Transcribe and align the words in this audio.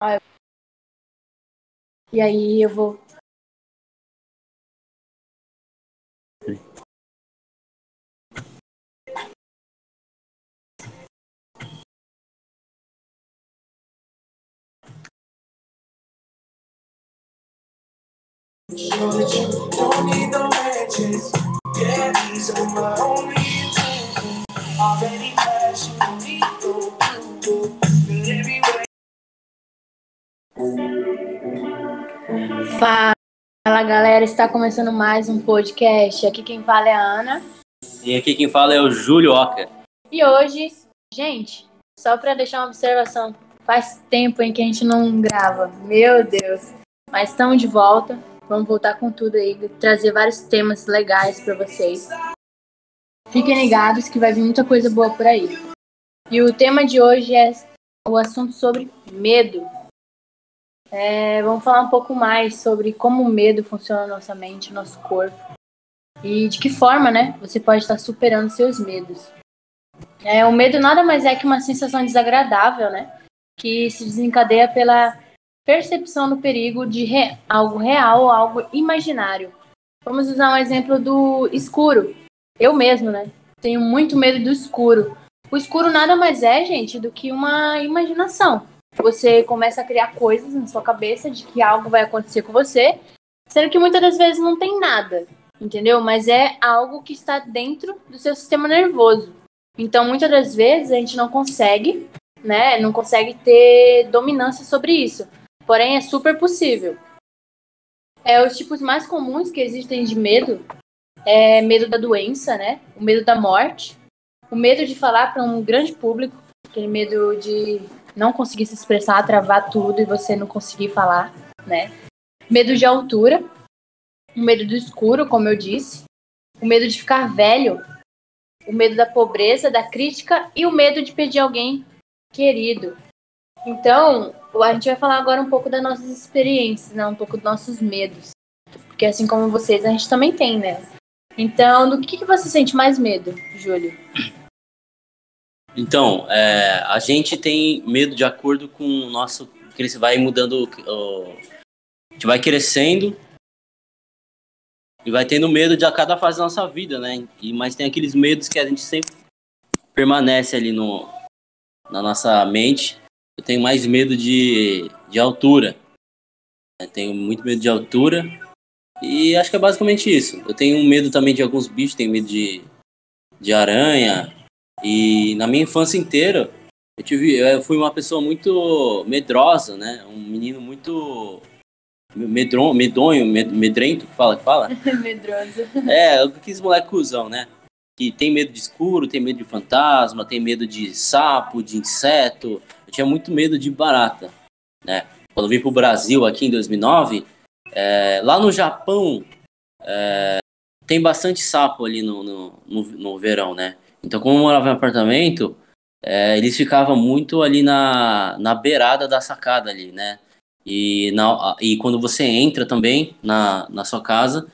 Ah, 0.00 0.18
e 2.12 2.20
aí 2.20 2.62
eu 2.62 2.68
vou. 2.68 2.98
Yeah, 21.76 22.12
these 22.32 22.50
are 22.50 22.66
my 22.74 22.96
only. 23.00 23.34
Already 24.78 25.34
Fala 32.78 33.12
galera, 33.82 34.24
está 34.24 34.48
começando 34.48 34.92
mais 34.92 35.28
um 35.28 35.40
podcast. 35.40 36.24
Aqui 36.24 36.44
quem 36.44 36.62
fala 36.62 36.88
é 36.88 36.94
a 36.94 37.02
Ana. 37.02 37.42
E 38.04 38.14
aqui 38.14 38.36
quem 38.36 38.48
fala 38.48 38.72
é 38.72 38.80
o 38.80 38.88
Júlio 38.88 39.32
Oca. 39.32 39.68
E 40.12 40.24
hoje, 40.24 40.72
gente, 41.12 41.66
só 41.98 42.16
para 42.16 42.34
deixar 42.34 42.60
uma 42.60 42.68
observação, 42.68 43.34
faz 43.64 44.00
tempo 44.08 44.42
em 44.42 44.52
que 44.52 44.62
a 44.62 44.64
gente 44.64 44.84
não 44.84 45.20
grava. 45.20 45.66
Meu 45.86 46.24
Deus. 46.24 46.72
Mas 47.10 47.30
estamos 47.30 47.60
de 47.60 47.66
volta. 47.66 48.16
Vamos 48.48 48.68
voltar 48.68 48.94
com 49.00 49.10
tudo 49.10 49.36
aí, 49.36 49.56
trazer 49.80 50.12
vários 50.12 50.42
temas 50.42 50.86
legais 50.86 51.40
para 51.40 51.56
vocês. 51.56 52.08
Fiquem 53.30 53.60
ligados 53.60 54.08
que 54.08 54.20
vai 54.20 54.32
vir 54.32 54.42
muita 54.42 54.64
coisa 54.64 54.88
boa 54.88 55.10
por 55.16 55.26
aí. 55.26 55.48
E 56.30 56.40
o 56.40 56.54
tema 56.54 56.86
de 56.86 57.02
hoje 57.02 57.34
é 57.34 57.52
o 58.06 58.16
assunto 58.16 58.52
sobre 58.52 58.88
medo. 59.10 59.66
É, 60.96 61.42
vamos 61.42 61.64
falar 61.64 61.80
um 61.80 61.90
pouco 61.90 62.14
mais 62.14 62.60
sobre 62.60 62.92
como 62.92 63.24
o 63.24 63.28
medo 63.28 63.64
funciona 63.64 64.02
na 64.02 64.14
nossa 64.14 64.32
mente, 64.32 64.72
nosso 64.72 65.00
corpo. 65.00 65.36
E 66.22 66.48
de 66.48 66.60
que 66.60 66.70
forma, 66.70 67.10
né, 67.10 67.36
você 67.40 67.58
pode 67.58 67.82
estar 67.82 67.98
superando 67.98 68.48
seus 68.48 68.78
medos. 68.78 69.28
É, 70.24 70.46
o 70.46 70.52
medo 70.52 70.78
nada 70.78 71.02
mais 71.02 71.24
é 71.24 71.34
que 71.34 71.46
uma 71.46 71.58
sensação 71.58 72.04
desagradável, 72.04 72.92
né? 72.92 73.12
Que 73.58 73.90
se 73.90 74.04
desencadeia 74.04 74.68
pela 74.68 75.18
percepção 75.66 76.28
do 76.28 76.36
perigo 76.36 76.86
de 76.86 77.04
re- 77.04 77.38
algo 77.48 77.76
real 77.76 78.22
ou 78.22 78.30
algo 78.30 78.64
imaginário. 78.72 79.52
Vamos 80.04 80.28
usar 80.28 80.52
um 80.52 80.56
exemplo 80.56 81.00
do 81.00 81.48
escuro. 81.52 82.14
Eu 82.56 82.72
mesmo, 82.72 83.10
né? 83.10 83.28
Tenho 83.60 83.80
muito 83.80 84.16
medo 84.16 84.44
do 84.44 84.52
escuro. 84.52 85.16
O 85.50 85.56
escuro 85.56 85.90
nada 85.90 86.14
mais 86.14 86.44
é, 86.44 86.64
gente, 86.64 87.00
do 87.00 87.10
que 87.10 87.32
uma 87.32 87.80
imaginação. 87.80 88.64
Você 88.96 89.42
começa 89.42 89.80
a 89.80 89.84
criar 89.84 90.14
coisas 90.14 90.54
na 90.54 90.66
sua 90.66 90.82
cabeça 90.82 91.30
de 91.30 91.44
que 91.44 91.60
algo 91.60 91.90
vai 91.90 92.02
acontecer 92.02 92.42
com 92.42 92.52
você, 92.52 92.98
sendo 93.48 93.70
que 93.70 93.78
muitas 93.78 94.00
das 94.00 94.16
vezes 94.16 94.40
não 94.40 94.58
tem 94.58 94.78
nada, 94.78 95.26
entendeu? 95.60 96.00
Mas 96.00 96.28
é 96.28 96.56
algo 96.60 97.02
que 97.02 97.12
está 97.12 97.38
dentro 97.38 98.00
do 98.08 98.18
seu 98.18 98.34
sistema 98.34 98.68
nervoso. 98.68 99.34
Então, 99.76 100.04
muitas 100.04 100.30
das 100.30 100.54
vezes 100.54 100.92
a 100.92 100.96
gente 100.96 101.16
não 101.16 101.28
consegue, 101.28 102.08
né? 102.42 102.78
Não 102.78 102.92
consegue 102.92 103.34
ter 103.34 104.08
dominância 104.10 104.64
sobre 104.64 104.92
isso. 104.92 105.28
Porém, 105.66 105.96
é 105.96 106.00
super 106.00 106.38
possível. 106.38 106.96
É, 108.24 108.46
os 108.46 108.56
tipos 108.56 108.80
mais 108.80 109.06
comuns 109.06 109.50
que 109.50 109.60
existem 109.60 110.04
de 110.04 110.16
medo 110.16 110.64
é 111.26 111.60
medo 111.60 111.88
da 111.88 111.98
doença, 111.98 112.56
né? 112.56 112.80
O 112.96 113.02
medo 113.02 113.24
da 113.24 113.38
morte, 113.38 113.96
o 114.50 114.56
medo 114.56 114.86
de 114.86 114.94
falar 114.94 115.32
para 115.32 115.42
um 115.42 115.62
grande 115.62 115.92
público, 115.92 116.36
aquele 116.68 116.86
medo 116.86 117.36
de 117.36 117.82
não 118.14 118.32
conseguir 118.32 118.66
se 118.66 118.74
expressar, 118.74 119.26
travar 119.26 119.70
tudo 119.70 120.00
e 120.00 120.04
você 120.04 120.36
não 120.36 120.46
conseguir 120.46 120.90
falar, 120.90 121.32
né? 121.66 121.90
Medo 122.50 122.76
de 122.76 122.84
altura, 122.84 123.42
o 124.36 124.40
medo 124.40 124.66
do 124.66 124.74
escuro, 124.74 125.28
como 125.28 125.48
eu 125.48 125.56
disse, 125.56 126.04
o 126.60 126.66
medo 126.66 126.86
de 126.86 126.98
ficar 126.98 127.34
velho, 127.34 127.84
o 128.66 128.72
medo 128.72 128.96
da 128.96 129.06
pobreza, 129.06 129.70
da 129.70 129.82
crítica 129.82 130.50
e 130.54 130.66
o 130.66 130.72
medo 130.72 131.02
de 131.02 131.12
perder 131.12 131.40
alguém 131.40 131.84
querido. 132.32 132.96
Então, 133.66 134.34
a 134.62 134.72
gente 134.74 134.88
vai 134.88 134.96
falar 134.96 135.18
agora 135.18 135.40
um 135.40 135.48
pouco 135.48 135.70
das 135.70 135.82
nossas 135.82 136.08
experiências, 136.08 136.92
né? 136.92 137.06
Um 137.06 137.14
pouco 137.14 137.36
dos 137.36 137.44
nossos 137.44 137.80
medos. 137.80 138.30
Porque 138.88 139.06
assim 139.06 139.26
como 139.26 139.48
vocês, 139.48 139.84
a 139.84 139.90
gente 139.90 140.08
também 140.08 140.32
tem, 140.32 140.58
né? 140.58 140.82
Então, 141.36 141.88
do 141.90 142.00
que, 142.00 142.16
que 142.18 142.24
você 142.24 142.48
sente 142.48 142.76
mais 142.76 142.98
medo, 142.98 143.34
Júlio? 143.56 143.92
Então, 145.76 146.30
é, 146.30 146.78
a 146.86 146.98
gente 146.98 147.36
tem 147.36 147.82
medo 147.86 148.14
de 148.14 148.24
acordo 148.24 148.68
com 148.68 148.84
o 148.84 149.10
nosso. 149.10 149.46
que 149.74 149.82
ele 149.82 149.88
vai 149.98 150.16
mudando. 150.18 150.68
o- 150.86 151.32
a 152.10 152.14
gente 152.14 152.26
vai 152.26 152.40
crescendo 152.40 153.16
e 155.04 155.10
vai 155.10 155.24
tendo 155.26 155.48
medo 155.48 155.76
de 155.76 155.84
a 155.84 155.90
cada 155.90 156.16
fase 156.16 156.38
da 156.38 156.44
nossa 156.44 156.66
vida, 156.68 157.00
né? 157.00 157.26
E, 157.42 157.52
mas 157.52 157.74
tem 157.74 157.84
aqueles 157.86 158.14
medos 158.14 158.48
que 158.48 158.58
a 158.60 158.66
gente 158.68 158.80
sempre 158.80 159.12
permanece 159.92 160.54
ali 160.54 160.70
no, 160.70 161.08
na 161.90 162.00
nossa 162.00 162.44
mente. 162.46 162.96
Eu 163.36 163.44
tenho 163.44 163.60
mais 163.60 163.84
medo 163.84 164.16
de, 164.16 164.88
de 165.08 165.18
altura. 165.18 165.76
Eu 166.80 166.88
tenho 166.88 167.12
muito 167.12 167.42
medo 167.44 167.60
de 167.60 167.68
altura. 167.68 168.22
E 169.02 169.34
acho 169.34 169.50
que 169.50 169.56
é 169.56 169.58
basicamente 169.58 170.08
isso. 170.08 170.36
Eu 170.48 170.54
tenho 170.54 170.82
medo 170.84 171.10
também 171.10 171.34
de 171.34 171.42
alguns 171.42 171.66
bichos, 171.66 171.96
tenho 171.96 172.12
medo 172.12 172.28
de, 172.28 172.62
de 173.40 173.52
aranha. 173.52 174.32
E 174.84 175.34
na 175.36 175.46
minha 175.46 175.62
infância 175.62 175.96
inteira, 175.96 176.50
eu 176.98 177.02
tive, 177.02 177.36
eu 177.36 177.62
fui 177.62 177.74
uma 177.74 177.90
pessoa 177.90 178.20
muito 178.20 179.02
medrosa, 179.08 179.78
né? 179.78 180.04
Um 180.06 180.18
menino 180.18 180.60
muito 180.60 181.40
medron, 182.14 182.74
medonho, 182.74 183.24
med, 183.24 183.50
medrento, 183.50 184.06
que 184.06 184.14
fala, 184.14 184.36
que 184.36 184.44
fala. 184.44 184.68
Medroso. 185.02 185.62
É, 185.88 186.22
aqueles 186.22 186.60
moleque 186.60 186.88
cuzão, 186.88 187.30
né? 187.30 187.48
Que 187.98 188.12
tem 188.12 188.30
medo 188.30 188.52
de 188.52 188.58
escuro, 188.58 189.08
tem 189.08 189.20
medo 189.20 189.38
de 189.38 189.44
fantasma, 189.44 190.24
tem 190.24 190.38
medo 190.38 190.66
de 190.66 190.94
sapo, 190.94 191.62
de 191.62 191.78
inseto. 191.78 192.60
Eu 192.86 192.92
tinha 192.92 193.06
muito 193.06 193.32
medo 193.32 193.58
de 193.58 193.70
barata, 193.70 194.30
né? 194.84 195.06
Quando 195.32 195.46
eu 195.46 195.50
vim 195.50 195.60
pro 195.60 195.70
Brasil 195.70 196.26
aqui 196.26 196.46
em 196.46 196.50
2009, 196.50 197.24
é, 197.72 198.20
lá 198.22 198.38
no 198.38 198.52
Japão 198.52 199.24
é, 199.82 200.38
tem 200.86 201.00
bastante 201.00 201.40
sapo 201.40 201.86
ali 201.86 202.02
no, 202.02 202.22
no, 202.22 202.52
no, 202.66 202.82
no 202.82 203.18
verão, 203.18 203.54
né? 203.54 203.76
Então, 204.04 204.20
como 204.20 204.38
eu 204.38 204.42
morava 204.42 204.68
em 204.68 204.72
apartamento, 204.72 205.56
é, 206.02 206.36
eles 206.36 206.56
ficavam 206.56 206.94
muito 206.94 207.42
ali 207.42 207.62
na, 207.62 208.36
na 208.38 208.54
beirada 208.54 209.08
da 209.08 209.20
sacada 209.20 209.70
ali, 209.70 209.90
né? 209.90 210.18
E, 210.66 211.10
na, 211.12 211.56
e 211.60 211.76
quando 211.76 212.00
você 212.00 212.24
entra 212.24 212.66
também 212.66 213.16
na, 213.22 213.66
na 213.70 213.84
sua 213.84 214.02
casa, 214.02 214.46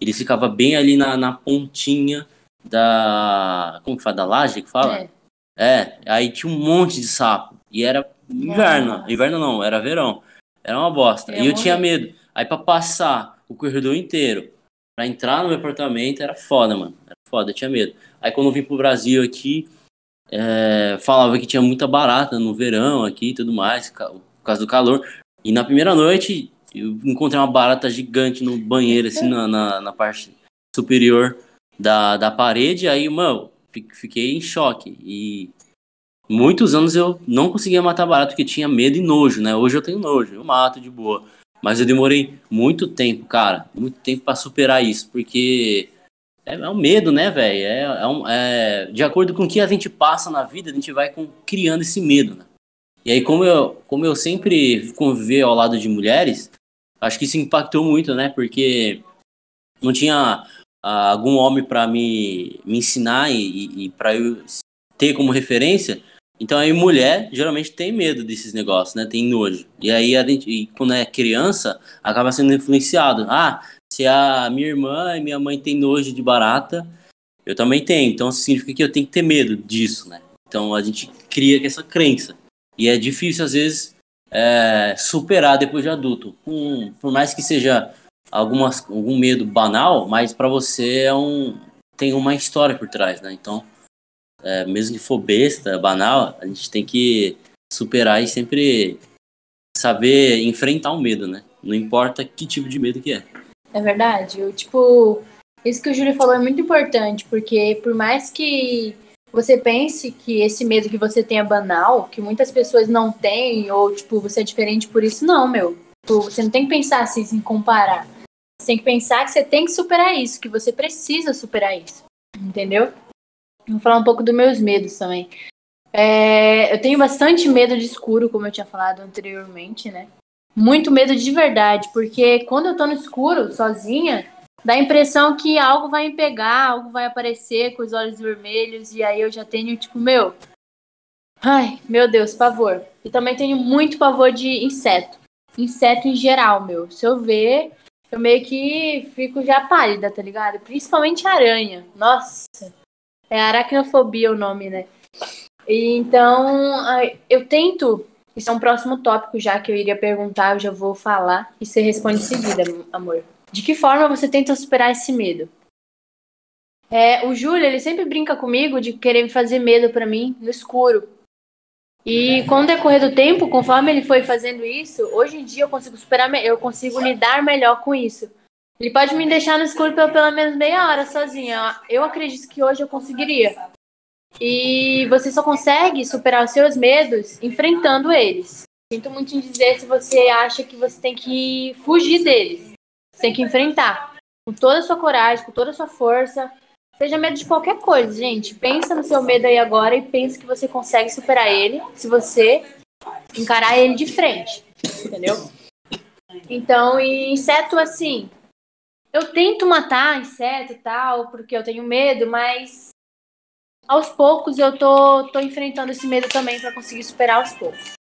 ele 0.00 0.12
ficava 0.12 0.48
bem 0.48 0.76
ali 0.76 0.96
na, 0.96 1.16
na 1.16 1.32
pontinha 1.32 2.26
da. 2.64 3.80
Como 3.84 3.96
que 3.96 4.02
fala? 4.02 4.16
Da 4.16 4.24
laje 4.24 4.62
que 4.62 4.70
fala? 4.70 4.98
É. 4.98 5.08
É, 5.60 5.98
aí 6.06 6.30
tinha 6.30 6.52
um 6.52 6.58
monte 6.58 7.00
de 7.00 7.08
sapo. 7.08 7.56
E 7.70 7.82
era 7.84 8.08
inverno. 8.30 8.98
Nossa. 8.98 9.12
Inverno 9.12 9.38
não, 9.38 9.62
era 9.62 9.80
verão. 9.80 10.22
Era 10.62 10.78
uma 10.78 10.90
bosta. 10.90 11.32
Eu 11.32 11.44
e 11.44 11.46
eu 11.48 11.54
tinha 11.54 11.76
medo. 11.76 12.14
Aí 12.34 12.44
pra 12.44 12.58
passar 12.58 13.42
o 13.48 13.54
corredor 13.54 13.96
inteiro, 13.96 14.50
pra 14.96 15.06
entrar 15.06 15.42
no 15.42 15.48
meu 15.48 15.58
apartamento, 15.58 16.22
era 16.22 16.34
foda, 16.34 16.76
mano. 16.76 16.96
Era 17.06 17.16
foda, 17.28 17.50
eu 17.50 17.54
tinha 17.54 17.68
medo. 17.68 17.94
Aí 18.20 18.32
quando 18.32 18.48
eu 18.48 18.52
vim 18.52 18.62
pro 18.62 18.76
Brasil 18.76 19.22
aqui, 19.22 19.68
é, 20.30 20.98
falava 21.00 21.38
que 21.38 21.46
tinha 21.46 21.62
muita 21.62 21.86
barata 21.86 22.38
no 22.38 22.54
verão 22.54 23.04
aqui 23.04 23.30
e 23.30 23.34
tudo 23.34 23.52
mais, 23.52 23.90
por 23.90 24.20
causa 24.44 24.60
do 24.60 24.66
calor. 24.66 25.06
E 25.44 25.52
na 25.52 25.64
primeira 25.64 25.94
noite, 25.94 26.50
eu 26.74 26.98
encontrei 27.04 27.40
uma 27.40 27.46
barata 27.50 27.88
gigante 27.88 28.42
no 28.44 28.58
banheiro, 28.58 29.08
assim, 29.08 29.28
na, 29.28 29.46
na, 29.48 29.80
na 29.80 29.92
parte 29.92 30.32
superior 30.74 31.36
da, 31.78 32.16
da 32.16 32.30
parede. 32.30 32.88
Aí, 32.88 33.08
mano, 33.08 33.50
fi- 33.70 33.86
fiquei 33.94 34.36
em 34.36 34.40
choque. 34.40 34.96
E 35.00 35.50
muitos 36.28 36.74
anos 36.74 36.94
eu 36.94 37.20
não 37.26 37.50
conseguia 37.50 37.80
matar 37.80 38.04
barata 38.06 38.32
porque 38.32 38.44
tinha 38.44 38.68
medo 38.68 38.96
e 38.98 39.00
nojo, 39.00 39.40
né? 39.40 39.54
Hoje 39.54 39.76
eu 39.76 39.82
tenho 39.82 39.98
nojo, 39.98 40.34
eu 40.34 40.44
mato 40.44 40.80
de 40.80 40.90
boa. 40.90 41.24
Mas 41.62 41.80
eu 41.80 41.86
demorei 41.86 42.34
muito 42.50 42.86
tempo, 42.86 43.24
cara, 43.24 43.68
muito 43.74 43.98
tempo 44.00 44.24
pra 44.24 44.36
superar 44.36 44.84
isso, 44.84 45.08
porque 45.10 45.88
é, 46.48 46.54
é 46.54 46.68
um 46.70 46.74
medo, 46.74 47.12
né, 47.12 47.30
velho? 47.30 47.58
É, 47.58 48.02
é 48.02 48.06
um- 48.06 48.26
é- 48.28 48.86
de 48.86 49.02
acordo 49.02 49.34
com 49.34 49.44
o 49.44 49.48
que 49.48 49.60
a 49.60 49.66
gente 49.66 49.88
passa 49.88 50.30
na 50.30 50.42
vida, 50.44 50.70
a 50.70 50.74
gente 50.74 50.92
vai 50.92 51.10
com- 51.10 51.28
criando 51.46 51.82
esse 51.82 52.00
medo, 52.00 52.36
né? 52.36 52.44
E 53.04 53.12
aí, 53.12 53.22
como 53.22 53.44
eu, 53.44 53.80
como 53.86 54.04
eu 54.04 54.14
sempre 54.14 54.92
convivi 54.92 55.40
ao 55.40 55.54
lado 55.54 55.78
de 55.78 55.88
mulheres, 55.88 56.50
acho 57.00 57.18
que 57.18 57.24
isso 57.24 57.38
impactou 57.38 57.84
muito, 57.84 58.14
né? 58.14 58.28
Porque 58.28 59.02
não 59.80 59.92
tinha 59.92 60.44
ah, 60.82 61.10
algum 61.10 61.36
homem 61.36 61.64
pra 61.64 61.86
me, 61.86 62.60
me 62.64 62.78
ensinar 62.78 63.30
e, 63.30 63.84
e 63.84 63.88
para 63.90 64.14
eu 64.14 64.42
ter 64.96 65.14
como 65.14 65.32
referência. 65.32 66.02
Então 66.40 66.58
aí 66.58 66.72
mulher 66.72 67.28
geralmente 67.32 67.72
tem 67.72 67.92
medo 67.92 68.22
desses 68.22 68.52
negócios, 68.52 68.94
né? 68.94 69.06
Tem 69.06 69.24
nojo. 69.24 69.66
E 69.80 69.90
aí 69.90 70.16
a 70.16 70.26
gente, 70.26 70.48
e 70.50 70.66
quando 70.68 70.92
é 70.92 71.04
criança, 71.04 71.80
acaba 72.02 72.30
sendo 72.30 72.52
influenciado. 72.52 73.26
Ah, 73.28 73.60
se 73.92 74.06
a 74.06 74.48
minha 74.50 74.68
irmã 74.68 75.16
e 75.16 75.20
minha 75.20 75.38
mãe 75.38 75.58
têm 75.58 75.76
nojo 75.76 76.12
de 76.12 76.22
barata, 76.22 76.86
eu 77.44 77.54
também 77.54 77.84
tenho. 77.84 78.12
Então 78.12 78.30
significa 78.30 78.74
que 78.74 78.82
eu 78.82 78.92
tenho 78.92 79.06
que 79.06 79.12
ter 79.12 79.22
medo 79.22 79.56
disso, 79.56 80.08
né? 80.08 80.20
Então 80.46 80.74
a 80.74 80.82
gente 80.82 81.10
cria 81.30 81.64
essa 81.66 81.82
crença. 81.82 82.36
E 82.76 82.88
é 82.88 82.96
difícil 82.96 83.44
às 83.44 83.52
vezes 83.52 83.96
é, 84.30 84.94
superar 84.96 85.58
depois 85.58 85.82
de 85.82 85.88
adulto. 85.88 86.34
Um, 86.46 86.92
por 86.94 87.12
mais 87.12 87.34
que 87.34 87.42
seja 87.42 87.92
algumas, 88.30 88.84
algum 88.88 89.18
medo 89.18 89.44
banal, 89.44 90.06
mas 90.08 90.32
para 90.32 90.48
você 90.48 91.00
é 91.00 91.14
um, 91.14 91.58
tem 91.96 92.12
uma 92.12 92.34
história 92.34 92.76
por 92.76 92.88
trás, 92.88 93.20
né? 93.20 93.32
Então, 93.32 93.64
é, 94.42 94.64
mesmo 94.66 94.96
que 94.96 95.02
for 95.02 95.18
besta, 95.18 95.78
banal, 95.78 96.38
a 96.40 96.46
gente 96.46 96.70
tem 96.70 96.84
que 96.84 97.36
superar 97.72 98.22
e 98.22 98.28
sempre 98.28 98.98
saber 99.76 100.42
enfrentar 100.42 100.92
o 100.92 101.00
medo, 101.00 101.26
né? 101.26 101.42
Não 101.62 101.74
importa 101.74 102.24
que 102.24 102.46
tipo 102.46 102.68
de 102.68 102.78
medo 102.78 103.00
que 103.00 103.12
é. 103.12 103.24
É 103.72 103.80
verdade. 103.80 104.40
Eu, 104.40 104.52
tipo, 104.52 105.22
isso 105.64 105.82
que 105.82 105.90
o 105.90 105.94
Júlio 105.94 106.14
falou 106.14 106.34
é 106.34 106.38
muito 106.38 106.60
importante, 106.60 107.24
porque 107.26 107.80
por 107.82 107.94
mais 107.94 108.30
que 108.30 108.96
você 109.32 109.58
pense 109.58 110.10
que 110.10 110.40
esse 110.40 110.64
medo 110.64 110.88
que 110.88 110.96
você 110.96 111.22
tem 111.22 111.38
é 111.38 111.44
banal, 111.44 112.08
que 112.08 112.20
muitas 112.20 112.50
pessoas 112.50 112.88
não 112.88 113.12
têm, 113.12 113.70
ou 113.70 113.94
tipo, 113.94 114.20
você 114.20 114.40
é 114.40 114.44
diferente 114.44 114.88
por 114.88 115.04
isso, 115.04 115.24
não, 115.24 115.46
meu. 115.46 115.76
Tipo, 116.06 116.22
você 116.22 116.42
não 116.42 116.50
tem 116.50 116.64
que 116.64 116.70
pensar 116.70 117.02
assim, 117.02 117.26
em 117.36 117.40
comparar. 117.40 118.06
Você 118.60 118.68
tem 118.68 118.78
que 118.78 118.84
pensar 118.84 119.24
que 119.24 119.30
você 119.30 119.44
tem 119.44 119.64
que 119.64 119.70
superar 119.70 120.14
isso, 120.14 120.40
que 120.40 120.48
você 120.48 120.72
precisa 120.72 121.34
superar 121.34 121.78
isso. 121.78 122.04
Entendeu? 122.36 122.92
Vou 123.68 123.80
falar 123.80 123.98
um 123.98 124.04
pouco 124.04 124.22
dos 124.22 124.34
meus 124.34 124.58
medos 124.58 124.96
também. 124.96 125.28
É, 125.92 126.72
eu 126.72 126.80
tenho 126.80 126.98
bastante 126.98 127.48
medo 127.48 127.76
de 127.76 127.84
escuro, 127.84 128.28
como 128.28 128.46
eu 128.46 128.52
tinha 128.52 128.66
falado 128.66 129.00
anteriormente, 129.00 129.90
né? 129.90 130.08
Muito 130.58 130.90
medo 130.90 131.14
de 131.14 131.30
verdade, 131.30 131.88
porque 131.92 132.40
quando 132.40 132.66
eu 132.66 132.76
tô 132.76 132.84
no 132.84 132.92
escuro, 132.92 133.52
sozinha, 133.52 134.28
dá 134.64 134.72
a 134.72 134.78
impressão 134.78 135.36
que 135.36 135.56
algo 135.56 135.88
vai 135.88 136.08
me 136.08 136.16
pegar, 136.16 136.70
algo 136.70 136.90
vai 136.90 137.04
aparecer 137.04 137.76
com 137.76 137.82
os 137.84 137.92
olhos 137.92 138.18
vermelhos, 138.18 138.92
e 138.92 139.04
aí 139.04 139.20
eu 139.20 139.30
já 139.30 139.44
tenho, 139.44 139.76
tipo, 139.76 140.00
meu. 140.00 140.34
Ai, 141.40 141.78
meu 141.88 142.10
Deus, 142.10 142.34
pavor. 142.34 142.82
E 143.04 143.08
também 143.08 143.36
tenho 143.36 143.56
muito 143.56 143.98
pavor 143.98 144.32
de 144.32 144.64
inseto. 144.64 145.16
Inseto 145.56 146.08
em 146.08 146.16
geral, 146.16 146.66
meu. 146.66 146.90
Se 146.90 147.06
eu 147.06 147.20
ver, 147.20 147.70
eu 148.10 148.18
meio 148.18 148.44
que 148.44 149.12
fico 149.14 149.44
já 149.44 149.60
pálida, 149.60 150.10
tá 150.10 150.20
ligado? 150.20 150.58
Principalmente 150.58 151.24
aranha. 151.24 151.86
Nossa. 151.94 152.74
É 153.30 153.40
aracnofobia 153.40 154.32
o 154.32 154.36
nome, 154.36 154.70
né? 154.70 154.86
E, 155.68 155.96
então, 155.96 156.84
eu 157.30 157.46
tento. 157.46 158.04
Isso 158.38 158.50
é 158.50 158.52
um 158.52 158.60
próximo 158.60 158.98
tópico 158.98 159.40
já 159.40 159.58
que 159.58 159.72
eu 159.72 159.74
iria 159.74 159.96
perguntar, 159.96 160.54
eu 160.54 160.60
já 160.60 160.70
vou 160.70 160.94
falar 160.94 161.52
e 161.60 161.66
você 161.66 161.80
responde 161.80 162.18
em 162.18 162.22
seguida, 162.22 162.62
amor. 162.92 163.24
De 163.50 163.62
que 163.62 163.74
forma 163.74 164.08
você 164.08 164.28
tenta 164.28 164.54
superar 164.54 164.92
esse 164.92 165.12
medo? 165.12 165.48
É, 166.88 167.26
o 167.26 167.34
Júlio, 167.34 167.64
ele 167.64 167.80
sempre 167.80 168.04
brinca 168.04 168.36
comigo 168.36 168.80
de 168.80 168.92
querer 168.92 169.28
fazer 169.28 169.58
medo 169.58 169.92
para 169.92 170.06
mim 170.06 170.36
no 170.40 170.48
escuro. 170.48 171.08
E 172.06 172.44
com 172.44 172.62
o 172.62 172.66
decorrer 172.66 173.00
do 173.00 173.14
tempo, 173.14 173.48
conforme 173.48 173.90
ele 173.90 174.04
foi 174.04 174.22
fazendo 174.22 174.64
isso, 174.64 175.02
hoje 175.12 175.38
em 175.38 175.44
dia 175.44 175.64
eu 175.64 175.68
consigo 175.68 175.96
superar, 175.96 176.32
eu 176.42 176.56
consigo 176.56 177.00
lidar 177.00 177.42
melhor 177.42 177.82
com 177.82 177.92
isso. 177.92 178.30
Ele 178.78 178.90
pode 178.90 179.16
me 179.16 179.28
deixar 179.28 179.58
no 179.58 179.64
escuro 179.64 179.92
por 179.94 180.12
pelo 180.12 180.30
menos 180.30 180.56
meia 180.56 180.88
hora 180.88 181.04
sozinha. 181.04 181.76
Eu 181.90 182.04
acredito 182.04 182.48
que 182.48 182.62
hoje 182.62 182.82
eu 182.82 182.88
conseguiria. 182.88 183.56
E 184.40 185.06
você 185.08 185.32
só 185.32 185.42
consegue 185.42 186.04
superar 186.04 186.44
os 186.44 186.52
seus 186.52 186.76
medos 186.76 187.42
enfrentando 187.42 188.12
eles. 188.12 188.62
Sinto 188.92 189.10
muito 189.10 189.34
em 189.34 189.40
dizer 189.40 189.78
se 189.78 189.86
você 189.86 190.28
acha 190.28 190.62
que 190.62 190.76
você 190.76 191.00
tem 191.00 191.14
que 191.14 191.74
fugir 191.84 192.22
deles. 192.22 192.72
Você 193.14 193.22
tem 193.22 193.32
que 193.32 193.42
enfrentar. 193.42 194.16
Com 194.46 194.54
toda 194.54 194.78
a 194.78 194.82
sua 194.82 194.96
coragem, 194.96 195.44
com 195.44 195.52
toda 195.52 195.70
a 195.70 195.74
sua 195.74 195.86
força. 195.86 196.50
Seja 196.96 197.18
medo 197.18 197.36
de 197.36 197.44
qualquer 197.44 197.78
coisa, 197.78 198.12
gente. 198.16 198.54
Pensa 198.54 198.94
no 198.94 199.04
seu 199.04 199.22
medo 199.22 199.46
aí 199.46 199.58
agora 199.58 199.94
e 199.94 200.02
pensa 200.02 200.38
que 200.38 200.46
você 200.46 200.66
consegue 200.66 201.10
superar 201.10 201.50
ele 201.52 201.82
se 201.94 202.08
você 202.08 202.64
encarar 203.36 203.78
ele 203.78 203.94
de 203.94 204.06
frente. 204.06 204.64
Entendeu? 205.04 205.34
Então, 206.48 206.98
e 206.98 207.32
inseto 207.32 207.78
assim. 207.78 208.30
Eu 209.12 209.32
tento 209.32 209.66
matar 209.66 210.20
inseto 210.20 210.72
e 210.72 210.76
tal, 210.76 211.30
porque 211.30 211.56
eu 211.56 211.64
tenho 211.64 211.82
medo, 211.82 212.26
mas 212.26 212.90
aos 213.88 214.10
poucos 214.10 214.58
eu 214.58 214.76
tô, 214.78 215.26
tô 215.32 215.40
enfrentando 215.40 215.90
esse 215.90 216.06
medo 216.06 216.28
também 216.28 216.60
para 216.60 216.74
conseguir 216.74 217.02
superar 217.02 217.38
aos 217.38 217.54
poucos. 217.54 217.94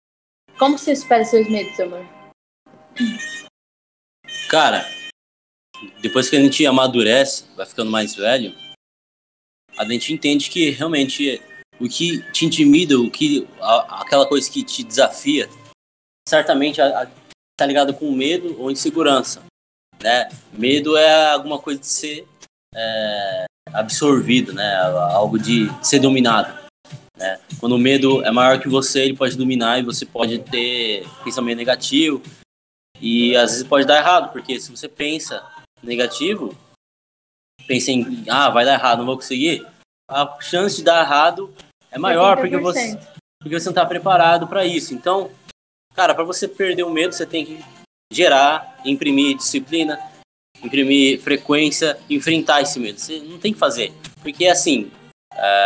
Como 0.58 0.78
você 0.78 0.96
supera 0.96 1.24
seus 1.24 1.48
medos, 1.48 1.80
amor? 1.80 2.06
Cara, 4.50 4.86
depois 6.02 6.30
que 6.30 6.36
a 6.36 6.40
gente 6.40 6.66
amadurece, 6.66 7.46
vai 7.56 7.66
ficando 7.66 7.92
mais 7.92 8.16
velho, 8.16 8.56
a 9.78 9.86
gente 9.86 10.14
entende 10.14 10.50
que 10.50 10.72
realmente 10.72 11.42
o 11.80 11.90
que 11.90 12.22
te 12.32 12.46
intimida, 12.46 12.98
o 12.98 13.12
que 13.12 13.48
a, 13.60 14.02
aquela 14.02 14.28
coisa 14.28 14.50
que 14.50 14.64
te 14.64 14.84
desafia, 14.84 15.50
certamente 16.28 16.82
a, 16.82 17.04
a, 17.04 17.12
tá 17.58 17.66
ligado 17.66 17.94
com 17.94 18.10
medo 18.12 18.60
ou 18.60 18.72
insegurança, 18.72 19.44
né? 20.02 20.30
Medo 20.54 20.96
é 20.96 21.32
alguma 21.32 21.60
coisa 21.60 21.80
de 21.82 21.88
ser 21.88 22.28
é, 22.74 23.46
absorvido, 23.74 24.54
né? 24.54 24.76
Algo 25.12 25.38
de 25.38 25.68
ser 25.84 26.00
dominado. 26.00 26.54
Né? 27.18 27.40
Quando 27.60 27.76
o 27.76 27.80
medo 27.80 28.24
é 28.26 28.32
maior 28.32 28.60
que 28.60 28.68
você, 28.68 29.02
ele 29.02 29.16
pode 29.16 29.38
dominar 29.38 29.80
e 29.80 29.84
você 29.84 30.06
pode 30.06 30.40
ter 30.40 31.08
pensamento 31.24 31.58
negativo 31.58 32.22
e 33.02 33.36
às 33.36 33.52
vezes 33.52 33.68
pode 33.68 33.86
dar 33.86 33.98
errado, 33.98 34.32
porque 34.32 34.60
se 34.60 34.70
você 34.70 34.88
pensa 34.88 35.44
negativo, 35.82 36.56
pensa 37.68 37.92
em, 37.92 38.26
ah, 38.30 38.50
vai 38.50 38.66
dar 38.66 38.74
errado, 38.74 39.00
não 39.00 39.06
vou 39.06 39.16
conseguir, 39.16 39.66
a 40.10 40.38
chance 40.42 40.78
de 40.78 40.84
dar 40.84 41.04
errado 41.04 41.54
é 41.92 41.98
maior 41.98 42.38
porque 42.38 42.58
você, 42.58 43.00
porque 43.42 43.60
você 43.60 43.66
não 43.66 43.72
está 43.72 43.86
preparado 43.86 44.48
para 44.48 44.66
isso. 44.66 44.94
Então, 44.94 45.32
cara, 45.94 46.14
para 46.14 46.24
você 46.24 46.48
perder 46.48 46.84
o 46.84 46.92
medo, 46.92 47.14
você 47.14 47.26
tem 47.26 47.46
que 47.46 47.64
gerar, 48.12 48.80
imprimir 48.86 49.38
disciplina, 49.38 50.00
imprimir 50.66 51.22
frequência, 51.22 51.98
enfrentar 52.10 52.62
esse 52.62 52.80
medo. 52.80 53.00
Você 53.00 53.20
não 53.20 53.38
tem 53.38 53.54
que 53.54 53.60
fazer. 53.60 53.94
Porque 54.22 54.48
assim, 54.48 54.92
é... 55.34 55.66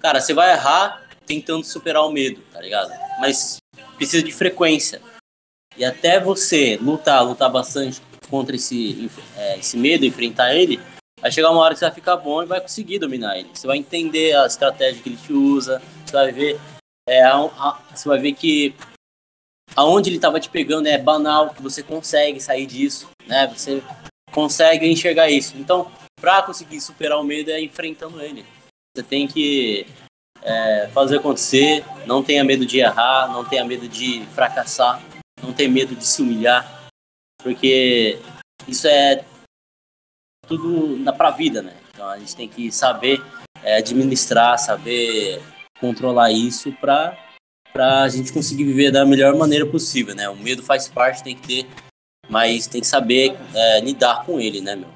cara, 0.00 0.20
você 0.20 0.34
vai 0.34 0.52
errar 0.52 1.02
tentando 1.26 1.64
superar 1.64 2.04
o 2.04 2.12
medo, 2.12 2.42
tá 2.52 2.60
ligado? 2.60 2.92
Mas 3.18 3.56
precisa 3.96 4.22
de 4.22 4.32
frequência. 4.32 5.00
E 5.76 5.84
até 5.84 6.20
você 6.20 6.76
lutar, 6.76 7.24
lutar 7.24 7.50
bastante 7.50 8.00
contra 8.30 8.54
esse, 8.54 9.10
é, 9.36 9.58
esse 9.58 9.76
medo, 9.76 10.04
enfrentar 10.04 10.54
ele, 10.54 10.80
vai 11.20 11.32
chegar 11.32 11.50
uma 11.50 11.60
hora 11.60 11.74
que 11.74 11.80
você 11.80 11.86
vai 11.86 11.94
ficar 11.94 12.16
bom 12.16 12.42
e 12.42 12.46
vai 12.46 12.60
conseguir 12.60 12.98
dominar 12.98 13.38
ele. 13.38 13.50
Você 13.52 13.66
vai 13.66 13.78
entender 13.78 14.36
a 14.36 14.46
estratégia 14.46 15.02
que 15.02 15.08
ele 15.08 15.16
te 15.16 15.32
usa, 15.32 15.82
você 16.04 16.12
vai 16.12 16.32
ver, 16.32 16.60
é, 17.08 17.22
a, 17.24 17.36
a, 17.36 17.80
você 17.94 18.08
vai 18.08 18.18
ver 18.18 18.32
que 18.34 18.74
aonde 19.76 20.08
ele 20.08 20.16
estava 20.16 20.40
te 20.40 20.48
pegando 20.48 20.86
é 20.86 20.98
banal, 20.98 21.50
que 21.50 21.62
você 21.62 21.82
consegue 21.82 22.40
sair 22.40 22.66
disso, 22.66 23.08
né? 23.26 23.46
Você 23.48 23.82
consegue 24.32 24.86
enxergar 24.86 25.30
isso. 25.30 25.56
Então, 25.56 25.90
para 26.20 26.42
conseguir 26.42 26.80
superar 26.80 27.18
o 27.18 27.24
medo 27.24 27.50
é 27.50 27.60
enfrentando 27.60 28.20
ele. 28.20 28.44
Você 28.94 29.02
tem 29.02 29.26
que 29.26 29.86
é, 30.42 30.88
fazer 30.92 31.18
acontecer, 31.18 31.84
não 32.06 32.22
tenha 32.22 32.44
medo 32.44 32.64
de 32.64 32.78
errar, 32.78 33.28
não 33.32 33.44
tenha 33.44 33.64
medo 33.64 33.88
de 33.88 34.24
fracassar, 34.26 35.02
não 35.42 35.52
tenha 35.52 35.68
medo 35.68 35.94
de 35.94 36.06
se 36.06 36.22
humilhar, 36.22 36.88
porque 37.42 38.18
isso 38.68 38.86
é 38.86 39.24
tudo 40.46 40.96
na 40.98 41.12
pra 41.12 41.30
vida, 41.30 41.62
né? 41.62 41.74
Então 41.90 42.08
a 42.08 42.18
gente 42.18 42.36
tem 42.36 42.48
que 42.48 42.70
saber 42.70 43.22
é, 43.62 43.76
administrar, 43.78 44.58
saber 44.58 45.42
controlar 45.80 46.30
isso 46.30 46.72
para 46.72 47.18
para 47.74 48.02
a 48.02 48.08
gente 48.08 48.32
conseguir 48.32 48.62
viver 48.62 48.92
da 48.92 49.04
melhor 49.04 49.34
maneira 49.34 49.66
possível, 49.66 50.14
né? 50.14 50.28
O 50.28 50.36
medo 50.36 50.62
faz 50.62 50.86
parte, 50.88 51.24
tem 51.24 51.34
que 51.34 51.44
ter, 51.44 51.66
mas 52.30 52.68
tem 52.68 52.80
que 52.80 52.86
saber 52.86 53.36
é, 53.52 53.80
lidar 53.80 54.24
com 54.24 54.38
ele, 54.38 54.60
né, 54.60 54.76
meu? 54.76 54.88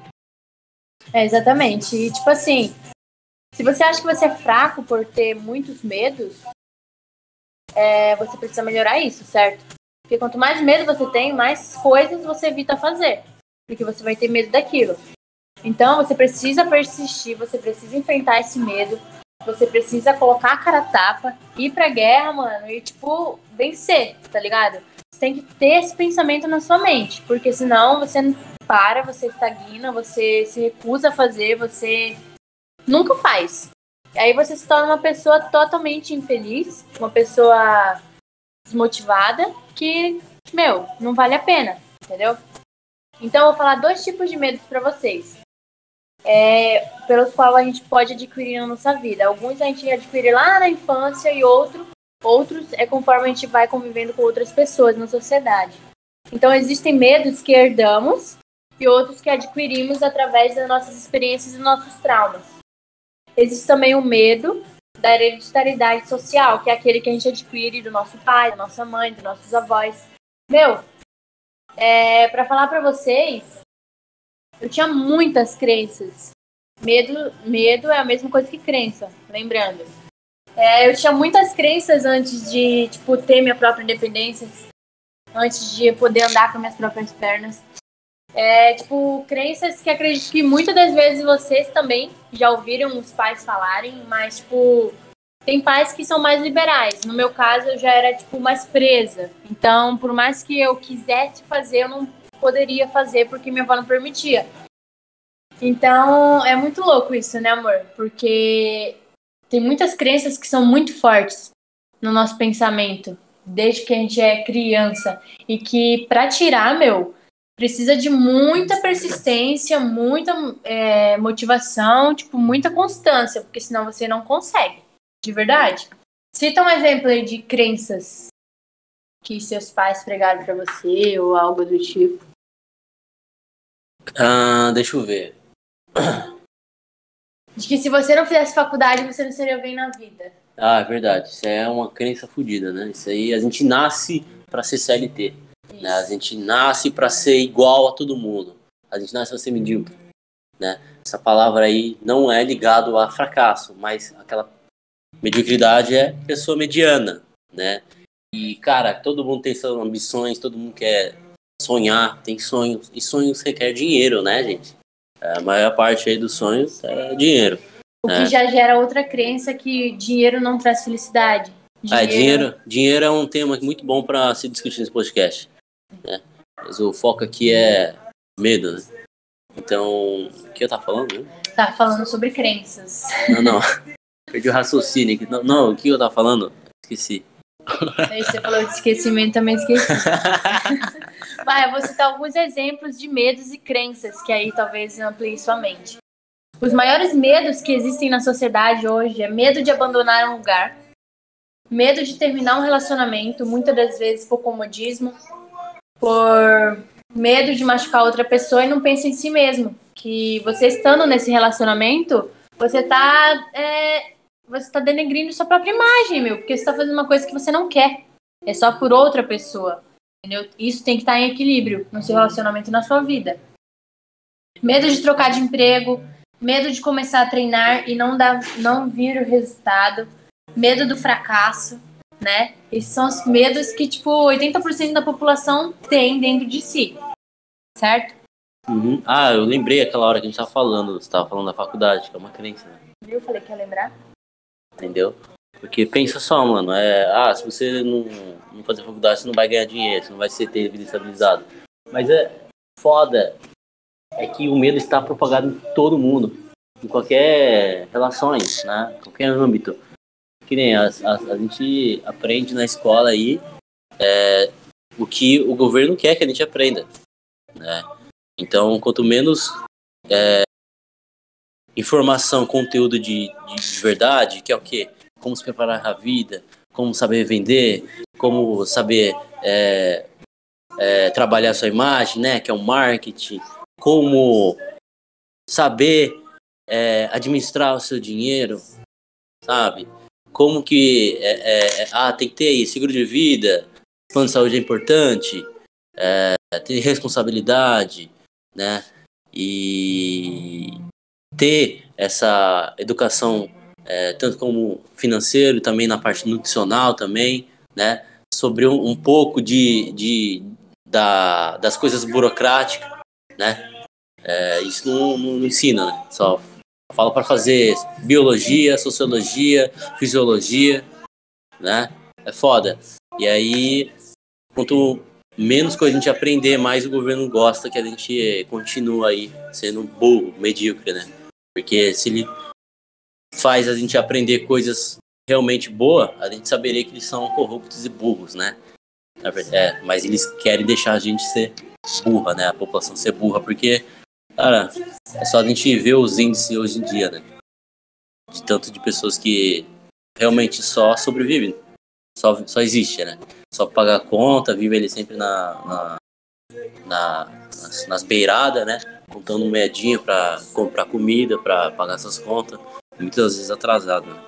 É, 1.13 1.25
exatamente. 1.25 1.93
E, 1.97 2.09
tipo 2.09 2.29
assim, 2.29 2.73
se 3.53 3.63
você 3.63 3.83
acha 3.83 3.99
que 3.99 4.07
você 4.07 4.25
é 4.25 4.35
fraco 4.35 4.81
por 4.81 5.05
ter 5.05 5.35
muitos 5.35 5.83
medos, 5.83 6.37
é, 7.75 8.15
você 8.15 8.37
precisa 8.37 8.63
melhorar 8.63 8.97
isso, 8.97 9.25
certo? 9.25 9.61
Porque 10.01 10.17
quanto 10.17 10.37
mais 10.37 10.61
medo 10.61 10.85
você 10.85 11.05
tem, 11.11 11.33
mais 11.33 11.75
coisas 11.75 12.23
você 12.23 12.47
evita 12.47 12.77
fazer. 12.77 13.23
Porque 13.67 13.83
você 13.83 14.01
vai 14.01 14.15
ter 14.15 14.29
medo 14.29 14.51
daquilo. 14.51 14.95
Então, 15.65 15.97
você 15.97 16.15
precisa 16.15 16.65
persistir, 16.65 17.37
você 17.37 17.57
precisa 17.57 17.97
enfrentar 17.97 18.39
esse 18.39 18.57
medo, 18.57 18.97
você 19.45 19.65
precisa 19.65 20.13
colocar 20.13 20.53
a 20.53 20.57
cara 20.57 20.81
tapa, 20.81 21.37
ir 21.57 21.71
pra 21.71 21.89
guerra, 21.89 22.33
mano, 22.33 22.69
e, 22.69 22.81
tipo, 22.81 23.39
vencer, 23.53 24.15
tá 24.31 24.39
ligado? 24.39 24.81
Você 25.13 25.19
tem 25.19 25.35
que 25.35 25.41
ter 25.55 25.79
esse 25.79 25.95
pensamento 25.95 26.47
na 26.47 26.59
sua 26.59 26.77
mente, 26.77 27.21
porque 27.23 27.51
senão 27.53 27.99
você 27.99 28.21
não 28.21 28.35
para, 28.67 29.01
você 29.01 29.27
estagna, 29.27 29.91
você 29.91 30.45
se 30.45 30.61
recusa 30.61 31.09
a 31.09 31.11
fazer, 31.11 31.55
você 31.55 32.15
nunca 32.85 33.15
faz. 33.15 33.71
E 34.13 34.19
aí 34.19 34.33
você 34.33 34.55
se 34.55 34.67
torna 34.67 34.85
uma 34.85 34.97
pessoa 34.97 35.41
totalmente 35.41 36.13
infeliz, 36.13 36.85
uma 36.99 37.09
pessoa 37.09 37.99
desmotivada, 38.65 39.51
que, 39.73 40.21
meu, 40.53 40.85
não 40.99 41.15
vale 41.15 41.33
a 41.33 41.39
pena, 41.39 41.77
entendeu? 42.03 42.37
Então 43.21 43.41
eu 43.41 43.47
vou 43.47 43.57
falar 43.57 43.75
dois 43.75 44.03
tipos 44.03 44.29
de 44.29 44.37
medos 44.37 44.61
para 44.61 44.79
vocês 44.79 45.39
é, 46.23 46.87
pelos 47.07 47.33
quais 47.33 47.55
a 47.55 47.63
gente 47.63 47.81
pode 47.81 48.13
adquirir 48.13 48.59
na 48.59 48.67
nossa 48.67 48.93
vida. 48.93 49.25
Alguns 49.25 49.61
a 49.61 49.65
gente 49.65 49.89
adquire 49.89 50.31
lá 50.31 50.59
na 50.59 50.69
infância 50.69 51.31
e 51.31 51.43
outro 51.43 51.87
Outros 52.23 52.73
é 52.73 52.85
conforme 52.85 53.25
a 53.25 53.27
gente 53.27 53.47
vai 53.47 53.67
convivendo 53.67 54.13
com 54.13 54.23
outras 54.23 54.51
pessoas 54.51 54.97
na 54.97 55.07
sociedade. 55.07 55.77
Então, 56.31 56.53
existem 56.53 56.93
medos 56.93 57.41
que 57.41 57.53
herdamos 57.53 58.37
e 58.77 58.87
outros 58.87 59.21
que 59.21 59.29
adquirimos 59.29 60.03
através 60.03 60.53
das 60.53 60.67
nossas 60.67 60.97
experiências 60.97 61.55
e 61.55 61.57
nossos 61.57 61.93
traumas. 62.01 62.43
Existe 63.37 63.65
também 63.65 63.95
o 63.95 64.01
medo 64.01 64.63
da 64.99 65.15
hereditariedade 65.15 66.09
social, 66.09 66.61
que 66.61 66.69
é 66.69 66.73
aquele 66.73 66.99
que 66.99 67.09
a 67.09 67.13
gente 67.13 67.29
adquire 67.29 67.81
do 67.81 67.89
nosso 67.89 68.17
pai, 68.19 68.51
da 68.51 68.57
nossa 68.57 68.83
mãe, 68.83 69.13
dos 69.13 69.23
nossos 69.23 69.53
avós. 69.53 70.05
Meu, 70.51 70.83
é, 71.77 72.27
para 72.27 72.45
falar 72.45 72.67
para 72.67 72.81
vocês, 72.81 73.61
eu 74.61 74.69
tinha 74.69 74.87
muitas 74.87 75.55
crenças. 75.55 76.31
Medo, 76.81 77.33
medo 77.45 77.91
é 77.91 77.97
a 77.97 78.05
mesma 78.05 78.29
coisa 78.29 78.49
que 78.49 78.57
crença, 78.57 79.09
lembrando. 79.29 79.85
É, 80.55 80.89
eu 80.89 80.95
tinha 80.95 81.11
muitas 81.11 81.53
crenças 81.53 82.05
antes 82.05 82.51
de 82.51 82.87
tipo 82.89 83.17
ter 83.17 83.41
minha 83.41 83.55
própria 83.55 83.83
independência, 83.83 84.47
antes 85.33 85.75
de 85.75 85.91
poder 85.93 86.23
andar 86.23 86.51
com 86.51 86.59
minhas 86.59 86.75
próprias 86.75 87.11
pernas. 87.11 87.61
É, 88.33 88.73
tipo, 88.75 89.25
crenças 89.27 89.81
que 89.81 89.89
acredito 89.89 90.31
que 90.31 90.43
muitas 90.43 90.75
das 90.75 90.93
vezes 90.93 91.23
vocês 91.23 91.67
também 91.69 92.11
já 92.31 92.49
ouviram 92.51 92.97
os 92.97 93.11
pais 93.11 93.43
falarem, 93.43 94.03
mas, 94.07 94.37
tipo, 94.37 94.93
tem 95.45 95.59
pais 95.59 95.93
que 95.93 96.05
são 96.05 96.19
mais 96.19 96.41
liberais. 96.41 97.01
No 97.05 97.13
meu 97.13 97.31
caso, 97.31 97.69
eu 97.69 97.77
já 97.77 97.91
era, 97.91 98.15
tipo, 98.15 98.39
mais 98.39 98.65
presa. 98.65 99.31
Então, 99.49 99.97
por 99.97 100.13
mais 100.13 100.43
que 100.43 100.59
eu 100.59 100.75
quisesse 100.75 101.43
fazer, 101.43 101.83
eu 101.83 101.89
não 101.89 102.07
poderia 102.39 102.87
fazer 102.87 103.27
porque 103.29 103.51
minha 103.51 103.63
avó 103.63 103.75
não 103.75 103.85
permitia. 103.85 104.47
Então, 105.61 106.45
é 106.45 106.55
muito 106.55 106.81
louco 106.81 107.13
isso, 107.13 107.39
né, 107.39 107.49
amor? 107.49 107.85
Porque 107.95 108.95
tem 109.49 109.59
muitas 109.59 109.93
crenças 109.93 110.37
que 110.37 110.47
são 110.47 110.65
muito 110.65 110.93
fortes 110.99 111.51
no 112.01 112.11
nosso 112.11 112.37
pensamento, 112.37 113.17
desde 113.45 113.81
que 113.83 113.93
a 113.93 113.97
gente 113.97 114.21
é 114.21 114.43
criança. 114.43 115.21
E 115.47 115.57
que, 115.57 116.05
pra 116.07 116.29
tirar, 116.29 116.77
meu, 116.79 117.13
precisa 117.57 117.95
de 117.97 118.09
muita 118.09 118.81
persistência, 118.81 119.79
muita 119.79 120.33
é, 120.63 121.17
motivação, 121.17 122.15
tipo, 122.15 122.37
muita 122.37 122.71
constância, 122.71 123.41
porque 123.41 123.59
senão 123.59 123.83
você 123.83 124.07
não 124.07 124.21
consegue, 124.21 124.81
de 125.23 125.31
verdade. 125.33 125.89
Cita 126.33 126.63
um 126.63 126.69
exemplo 126.69 127.09
aí 127.09 127.25
de 127.25 127.39
crenças 127.41 128.27
que 129.23 129.39
seus 129.39 129.69
pais 129.71 130.03
pregaram 130.03 130.43
para 130.43 130.55
você 130.55 131.19
ou 131.19 131.35
algo 131.35 131.65
do 131.65 131.77
tipo. 131.79 132.23
Ah, 134.17 134.71
deixa 134.73 134.97
eu 134.97 135.03
ver. 135.03 135.35
De 137.55 137.67
que 137.67 137.77
se 137.77 137.89
você 137.89 138.15
não 138.15 138.25
fizesse 138.25 138.55
faculdade, 138.55 139.03
você 139.03 139.23
não 139.23 139.31
seria 139.31 139.57
bem 139.57 139.75
na 139.75 139.89
vida. 139.89 140.31
Ah, 140.57 140.79
é 140.79 140.83
verdade. 140.83 141.29
Isso 141.29 141.47
é 141.47 141.67
uma 141.67 141.89
crença 141.89 142.27
fodida, 142.27 142.71
né? 142.71 142.89
Isso 142.89 143.09
aí, 143.09 143.33
a 143.33 143.39
gente 143.39 143.63
nasce 143.63 144.25
para 144.49 144.63
ser 144.63 144.77
CLT. 144.77 145.33
Né? 145.81 145.89
A 145.89 146.03
gente 146.03 146.37
nasce 146.37 146.89
para 146.89 147.09
ser 147.09 147.37
igual 147.37 147.87
a 147.87 147.91
todo 147.93 148.17
mundo. 148.17 148.55
A 148.89 148.99
gente 148.99 149.13
nasce 149.13 149.31
para 149.31 149.39
ser 149.39 149.51
medíocre. 149.51 149.95
Né? 150.59 150.81
Essa 151.05 151.17
palavra 151.17 151.65
aí 151.65 151.97
não 152.01 152.31
é 152.31 152.43
ligado 152.43 152.97
a 152.97 153.09
fracasso, 153.09 153.73
mas 153.75 154.13
aquela 154.17 154.49
mediocridade 155.21 155.95
é 155.95 156.13
pessoa 156.27 156.57
mediana, 156.57 157.23
né? 157.53 157.81
E 158.33 158.55
cara, 158.55 158.93
todo 158.93 159.25
mundo 159.25 159.41
tem 159.41 159.55
suas 159.55 159.73
ambições, 159.73 160.37
todo 160.37 160.57
mundo 160.57 160.73
quer 160.73 161.15
sonhar, 161.61 162.21
tem 162.21 162.37
sonhos 162.37 162.91
e 162.93 163.01
sonhos 163.01 163.41
requer 163.41 163.73
dinheiro, 163.73 164.21
né, 164.21 164.43
gente? 164.43 164.75
A 165.21 165.41
maior 165.41 165.75
parte 165.75 166.09
aí 166.09 166.17
dos 166.17 166.33
sonhos 166.33 166.83
é 166.83 167.15
dinheiro. 167.15 167.59
O 168.05 168.07
né? 168.07 168.23
que 168.23 168.31
já 168.31 168.45
gera 168.45 168.79
outra 168.79 169.03
crença 169.03 169.53
que 169.53 169.91
dinheiro 169.91 170.39
não 170.39 170.57
traz 170.57 170.83
felicidade. 170.83 171.51
Ah, 171.91 172.05
dinheiro, 172.05 172.55
dinheiro 172.65 173.05
é 173.05 173.11
um 173.11 173.27
tema 173.27 173.57
muito 173.61 173.85
bom 173.85 174.03
para 174.03 174.33
se 174.35 174.47
discutir 174.47 174.79
nesse 174.79 174.91
podcast. 174.91 175.49
Né? 176.03 176.21
Mas 176.63 176.79
o 176.79 176.93
foco 176.93 177.23
aqui 177.23 177.51
é 177.51 177.95
medo, 178.39 178.73
né? 178.73 178.81
Então, 179.57 180.27
o 180.27 180.53
que 180.53 180.63
eu 180.63 180.69
tava 180.69 180.83
falando? 180.83 181.21
Né? 181.21 181.41
Tá 181.55 181.73
falando 181.73 182.05
sobre 182.05 182.31
crenças. 182.31 183.03
Não, 183.29 183.41
não. 183.41 183.59
Perdi 184.31 184.49
o 184.49 184.53
raciocínio 184.53 185.15
aqui. 185.15 185.29
Não, 185.29 185.43
não, 185.43 185.71
o 185.71 185.75
que 185.75 185.89
eu 185.89 185.97
tava 185.97 186.13
falando? 186.13 186.51
Esqueci. 186.85 187.25
Aí 188.09 188.23
você 188.23 188.41
falou 188.41 188.63
de 188.65 188.73
esquecimento, 188.73 189.33
também 189.33 189.55
esqueci. 189.55 189.87
Vai, 191.45 191.65
eu 191.65 191.71
vou 191.71 191.81
citar 191.81 192.11
alguns 192.11 192.35
exemplos 192.35 192.99
de 192.99 193.07
medos 193.07 193.51
e 193.51 193.57
crenças 193.57 194.21
que 194.21 194.31
aí 194.31 194.51
talvez 194.51 194.99
amplie 194.99 195.37
sua 195.39 195.57
mente. 195.57 195.97
Os 196.61 196.73
maiores 196.73 197.13
medos 197.13 197.61
que 197.61 197.71
existem 197.71 198.09
na 198.09 198.19
sociedade 198.19 198.87
hoje 198.87 199.23
é 199.23 199.29
medo 199.29 199.63
de 199.63 199.71
abandonar 199.71 200.29
um 200.29 200.37
lugar, 200.37 200.75
medo 201.69 202.03
de 202.03 202.17
terminar 202.17 202.59
um 202.59 202.61
relacionamento, 202.61 203.45
muitas 203.45 203.75
das 203.75 203.97
vezes 203.97 204.27
por 204.27 204.39
comodismo, 204.39 205.13
por 205.97 206.77
medo 207.15 207.55
de 207.55 207.63
machucar 207.63 208.03
outra 208.03 208.25
pessoa 208.25 208.65
e 208.65 208.69
não 208.69 208.81
pensa 208.81 209.07
em 209.07 209.13
si 209.13 209.29
mesmo. 209.29 209.75
Que 209.95 210.39
você 210.41 210.67
estando 210.67 211.07
nesse 211.07 211.31
relacionamento, 211.31 212.29
você 212.57 212.83
tá, 212.83 213.49
é, 213.53 214.13
você 214.49 214.71
tá 214.71 214.79
denegrindo 214.79 215.31
sua 215.31 215.45
própria 215.45 215.71
imagem, 215.71 216.21
meu, 216.21 216.37
porque 216.37 216.57
você 216.57 216.65
tá 216.65 216.73
fazendo 216.73 216.93
uma 216.93 217.07
coisa 217.07 217.25
que 217.25 217.33
você 217.33 217.51
não 217.51 217.69
quer. 217.69 218.05
É 218.45 218.53
só 218.53 218.71
por 218.71 218.91
outra 218.91 219.23
pessoa. 219.23 219.83
Entendeu? 220.25 220.49
Isso 220.57 220.83
tem 220.83 220.97
que 220.97 221.03
estar 221.03 221.19
em 221.19 221.31
equilíbrio 221.31 221.87
no 221.91 222.01
seu 222.01 222.15
relacionamento 222.15 222.69
e 222.69 222.71
na 222.71 222.81
sua 222.81 223.01
vida. 223.01 223.39
Medo 224.61 224.89
de 224.89 225.01
trocar 225.01 225.31
de 225.31 225.39
emprego, 225.39 226.03
medo 226.41 226.71
de 226.71 226.81
começar 226.81 227.21
a 227.21 227.29
treinar 227.29 227.87
e 227.87 227.95
não 227.95 228.17
dar, 228.17 228.39
não 228.57 228.89
vir 228.89 229.21
o 229.21 229.25
resultado, 229.25 230.07
medo 230.55 230.87
do 230.87 230.97
fracasso, 230.97 231.79
né? 232.19 232.55
Esses 232.71 232.93
são 232.93 233.07
os 233.07 233.25
medos 233.25 233.71
que, 233.71 233.87
tipo, 233.87 234.09
80% 234.09 234.93
da 234.93 235.01
população 235.01 235.71
tem 235.71 236.19
dentro 236.19 236.47
de 236.47 236.61
si. 236.61 236.97
Certo? 237.77 238.13
Uhum. 238.67 239.01
Ah, 239.05 239.31
eu 239.31 239.45
lembrei 239.45 239.81
aquela 239.81 240.05
hora 240.05 240.19
que 240.19 240.27
a 240.27 240.29
gente 240.29 240.37
tava 240.37 240.49
falando, 240.49 240.99
você 240.99 241.09
tava 241.09 241.29
falando 241.29 241.45
da 241.45 241.53
faculdade, 241.53 242.09
que 242.09 242.15
é 242.15 242.19
uma 242.19 242.29
crença, 242.29 242.67
né? 242.67 242.77
Eu 243.07 243.21
falei 243.21 243.41
que 243.41 243.49
ia 243.49 243.55
lembrar. 243.55 243.91
Entendeu? 244.79 245.13
Porque 245.59 245.85
pensa 245.85 246.21
só, 246.21 246.45
mano, 246.45 246.71
é, 246.71 247.05
ah, 247.11 247.35
se 247.35 247.43
você 247.43 247.83
não, 247.83 248.05
não 248.53 248.63
fazer 248.63 248.83
faculdade, 248.83 249.19
você 249.19 249.27
não 249.27 249.33
vai 249.33 249.47
ganhar 249.47 249.65
dinheiro, 249.65 250.05
você 250.05 250.11
não 250.11 250.17
vai 250.17 250.29
ser 250.29 250.49
ter 250.49 250.69
vida 250.69 250.85
estabilizada. 250.85 251.45
Mas 251.91 252.09
é 252.09 252.31
foda 252.79 253.35
é 254.13 254.25
que 254.25 254.47
o 254.47 254.57
medo 254.57 254.77
está 254.77 255.01
propagado 255.01 255.47
em 255.47 255.73
todo 255.73 255.97
mundo, 255.97 256.33
em 256.81 256.87
qualquer 256.87 257.89
relações, 257.91 258.63
né? 258.63 258.97
Qualquer 259.03 259.25
âmbito. 259.25 259.77
Que 260.47 260.55
nem 260.55 260.75
a, 260.75 260.85
a, 260.85 261.15
a 261.15 261.37
gente 261.37 262.01
aprende 262.05 262.53
na 262.53 262.63
escola 262.63 263.09
aí 263.09 263.39
é, 263.99 264.49
o 264.97 265.05
que 265.05 265.41
o 265.41 265.55
governo 265.55 265.97
quer 265.97 266.15
que 266.15 266.23
a 266.23 266.27
gente 266.27 266.41
aprenda, 266.41 266.87
né? 267.53 267.83
Então, 268.39 268.79
quanto 268.79 269.03
menos 269.03 269.51
é, 270.09 270.43
informação, 271.75 272.45
conteúdo 272.45 272.99
de, 272.99 273.31
de, 273.47 273.55
de 273.55 273.79
verdade, 273.81 274.41
que 274.41 274.51
é 274.51 274.55
o 274.55 274.61
quê? 274.61 274.89
Como 275.19 275.35
se 275.35 275.43
preparar 275.43 275.85
a 275.85 275.93
vida, 275.93 276.43
como 276.73 276.93
saber 276.93 277.23
vender, 277.23 277.83
como 278.17 278.65
saber 278.65 279.13
é, 279.43 280.05
é, 280.77 281.09
trabalhar 281.09 281.53
sua 281.53 281.67
imagem, 281.67 282.21
né? 282.21 282.39
Que 282.39 282.51
é 282.51 282.53
o 282.53 282.59
marketing, 282.59 283.41
como 283.79 284.57
saber 285.49 286.21
é, 286.67 287.09
administrar 287.11 287.75
o 287.75 287.79
seu 287.79 287.99
dinheiro, 287.99 288.61
sabe? 289.43 289.87
Como 290.31 290.63
que 290.63 291.17
é, 291.21 291.81
é, 291.81 291.87
ah 291.91 292.13
tem 292.13 292.29
que 292.29 292.35
ter 292.35 292.47
aí 292.47 292.65
seguro 292.65 292.91
de 292.91 293.03
vida, 293.03 293.67
plano 294.11 294.27
de 294.27 294.33
saúde 294.33 294.55
é 294.55 294.59
importante, 294.59 295.45
é, 295.97 296.35
ter 296.65 296.79
responsabilidade, 296.79 298.11
né? 298.55 298.85
E 299.33 300.71
ter 301.35 301.85
essa 301.97 302.73
educação 302.77 303.49
é, 303.85 304.13
tanto 304.13 304.37
como 304.37 304.81
financeiro, 304.95 305.59
também 305.59 305.87
na 305.87 305.97
parte 305.97 306.27
nutricional 306.29 306.93
também, 306.93 307.47
né? 307.75 308.05
Sobre 308.31 308.67
um, 308.67 308.87
um 308.87 308.95
pouco 308.95 309.41
de, 309.41 309.91
de 309.93 310.43
da, 310.87 311.57
das 311.57 311.75
coisas 311.75 312.03
burocráticas, 312.03 312.87
né? 313.37 313.83
É, 314.23 314.61
isso 314.61 314.87
não, 314.87 315.17
não, 315.17 315.45
ensina, 315.45 315.87
né? 315.87 316.07
Só 316.11 316.39
fala 316.93 317.11
para 317.11 317.23
fazer 317.23 317.75
biologia, 318.03 318.77
sociologia, 318.77 319.71
fisiologia, 319.97 320.83
né? 321.59 321.89
É 322.23 322.31
foda. 322.31 322.77
E 323.17 323.27
aí, 323.27 323.91
quanto 324.53 324.99
menos 325.35 325.75
coisa 325.75 325.97
a 325.97 325.99
gente 325.99 326.09
aprender, 326.09 326.57
mais 326.57 326.85
o 326.85 326.89
governo 326.89 327.27
gosta 327.29 327.69
que 327.69 327.77
a 327.77 327.83
gente 327.83 328.45
continua 328.49 329.09
aí 329.09 329.31
sendo 329.51 329.83
burro, 329.83 330.33
medíocre, 330.37 330.93
né? 330.93 331.18
Porque 331.59 331.93
se 331.93 332.09
ele 332.09 332.25
faz 333.35 333.67
a 333.67 333.75
gente 333.75 333.97
aprender 333.97 334.47
coisas 334.47 334.97
realmente 335.29 335.69
boas, 335.69 336.09
a 336.21 336.31
gente 336.31 336.47
saberia 336.47 336.83
que 336.83 336.91
eles 336.91 337.05
são 337.05 337.29
corruptos 337.35 337.85
e 337.85 337.89
burros, 337.89 338.33
né? 338.33 338.57
É, 339.51 339.81
mas 339.81 340.05
eles 340.05 340.25
querem 340.41 340.65
deixar 340.65 340.93
a 340.93 340.99
gente 340.99 341.21
ser 341.33 341.53
burra, 342.03 342.33
né? 342.33 342.47
A 342.47 342.53
população 342.53 342.95
ser 342.95 343.11
burra, 343.11 343.41
porque, 343.41 343.85
cara, 344.35 344.71
é 345.13 345.25
só 345.25 345.39
a 345.39 345.43
gente 345.43 345.77
ver 345.77 345.95
os 345.95 346.17
índices 346.17 346.55
hoje 346.55 346.79
em 346.79 346.85
dia, 346.85 347.11
né? 347.11 347.21
De 348.31 348.41
tanto 348.43 348.71
de 348.71 348.81
pessoas 348.81 349.17
que 349.17 349.65
realmente 350.17 350.63
só 350.63 350.95
sobrevivem. 350.95 351.53
só, 352.17 352.47
só 352.47 352.61
existe, 352.61 353.03
né? 353.03 353.19
Só 353.53 353.65
pagar 353.65 353.97
a 353.97 353.99
conta, 353.99 354.55
vive 354.55 354.77
ele 354.77 354.87
sempre 354.87 355.17
na, 355.17 355.65
na, 355.65 355.97
na 356.85 357.38
nas, 357.61 357.87
nas 357.87 358.03
beiradas, 358.03 358.65
né? 358.65 358.79
Contando 359.11 359.45
um 359.45 359.49
medinho 359.49 360.01
para 360.01 360.39
comprar 360.53 360.85
comida, 360.85 361.37
para 361.37 361.71
pagar 361.71 361.95
essas 361.95 362.19
contas, 362.19 362.59
muitas 362.99 363.35
vezes 363.35 363.51
atrasado. 363.51 364.07
Né? 364.07 364.21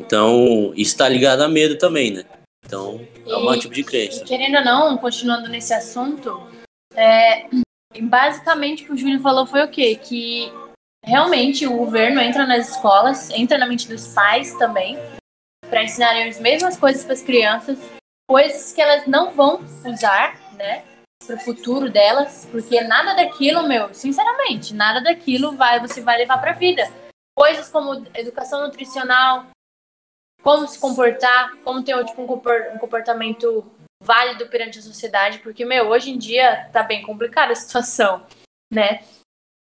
Então, 0.00 0.72
isso 0.76 0.96
tá 0.96 1.08
ligado 1.08 1.42
a 1.42 1.48
medo 1.48 1.76
também, 1.78 2.12
né? 2.12 2.24
Então, 2.64 3.06
é 3.26 3.36
um 3.36 3.58
tipo 3.58 3.74
de 3.74 3.84
crença. 3.84 4.24
Querendo 4.24 4.58
ou 4.58 4.64
não, 4.64 4.98
continuando 4.98 5.48
nesse 5.48 5.72
assunto, 5.72 6.48
é, 6.94 7.46
basicamente 8.02 8.82
o 8.82 8.86
que 8.86 8.92
o 8.92 8.96
Júlio 8.96 9.20
falou 9.20 9.46
foi 9.46 9.62
o 9.62 9.68
quê? 9.68 9.94
Que 9.96 10.52
realmente 11.04 11.66
o 11.66 11.76
governo 11.76 12.20
entra 12.20 12.46
nas 12.46 12.70
escolas, 12.70 13.30
entra 13.30 13.56
na 13.56 13.66
mente 13.66 13.88
dos 13.88 14.08
pais 14.08 14.52
também, 14.54 14.98
para 15.68 15.84
ensinarem 15.84 16.28
as 16.28 16.40
mesmas 16.40 16.76
coisas 16.76 17.04
para 17.04 17.14
as 17.14 17.22
crianças, 17.22 17.78
coisas 18.28 18.72
que 18.72 18.80
elas 18.80 19.06
não 19.06 19.32
vão 19.32 19.64
usar, 19.84 20.38
né? 20.54 20.82
Para 21.24 21.36
o 21.36 21.40
futuro 21.40 21.90
delas, 21.90 22.46
porque 22.50 22.80
nada 22.82 23.14
daquilo, 23.14 23.66
meu, 23.66 23.92
sinceramente, 23.92 24.74
nada 24.74 25.00
daquilo 25.00 25.56
vai 25.56 25.80
você 25.80 26.00
vai 26.00 26.18
levar 26.18 26.38
para 26.38 26.52
a 26.52 26.54
vida. 26.54 26.82
Coisas 27.36 27.68
como 27.68 28.06
educação 28.14 28.62
nutricional, 28.62 29.46
como 30.42 30.66
se 30.68 30.78
comportar, 30.78 31.56
como 31.64 31.82
ter 31.82 32.04
tipo, 32.04 32.22
um 32.22 32.78
comportamento 32.78 33.64
válido 34.02 34.48
perante 34.48 34.78
a 34.78 34.82
sociedade, 34.82 35.40
porque, 35.40 35.64
meu, 35.64 35.88
hoje 35.88 36.10
em 36.10 36.18
dia 36.18 36.68
tá 36.72 36.82
bem 36.82 37.02
complicada 37.02 37.52
a 37.52 37.56
situação, 37.56 38.24
né? 38.72 39.04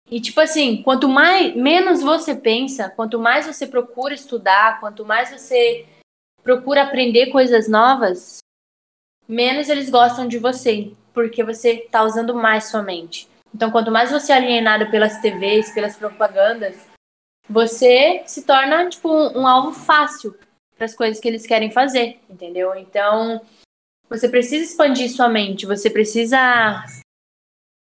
E, 0.10 0.20
tipo 0.20 0.40
assim, 0.40 0.82
quanto 0.84 1.08
mais, 1.08 1.56
menos 1.56 2.02
você 2.02 2.36
pensa, 2.36 2.90
quanto 2.90 3.20
mais 3.20 3.46
você 3.46 3.68
procura 3.68 4.14
estudar, 4.14 4.80
quanto 4.80 5.06
mais 5.06 5.30
você 5.30 5.86
procura 6.44 6.84
aprender 6.84 7.28
coisas 7.28 7.68
novas, 7.68 8.40
menos 9.32 9.70
eles 9.70 9.90
gostam 9.90 10.28
de 10.28 10.38
você, 10.38 10.92
porque 11.14 11.44
você 11.44 11.88
tá 11.90 12.04
usando 12.04 12.36
mais 12.36 12.66
sua 12.66 12.84
mente. 12.84 13.30
Então, 13.56 13.72
quanto 13.72 13.92
mais 13.92 14.12
você 14.12 14.34
é 14.34 14.36
alienado 14.36 14.92
pelas 14.92 15.20
TVs, 15.22 15.74
pelas 15.74 15.96
propagandas, 15.96 16.88
você 17.50 18.24
se 18.26 18.44
torna, 18.44 18.90
tipo, 18.90 19.10
um, 19.10 19.40
um 19.40 19.48
alvo 19.48 19.72
fácil 19.72 20.38
para 20.76 20.86
as 20.86 20.94
coisas 20.94 21.20
que 21.20 21.28
eles 21.28 21.46
querem 21.46 21.72
fazer, 21.72 22.20
entendeu? 22.30 22.76
Então, 22.76 23.42
você 24.10 24.28
precisa 24.28 24.66
expandir 24.66 25.10
sua 25.10 25.30
mente, 25.30 25.66
você 25.66 25.90
precisa 25.90 26.86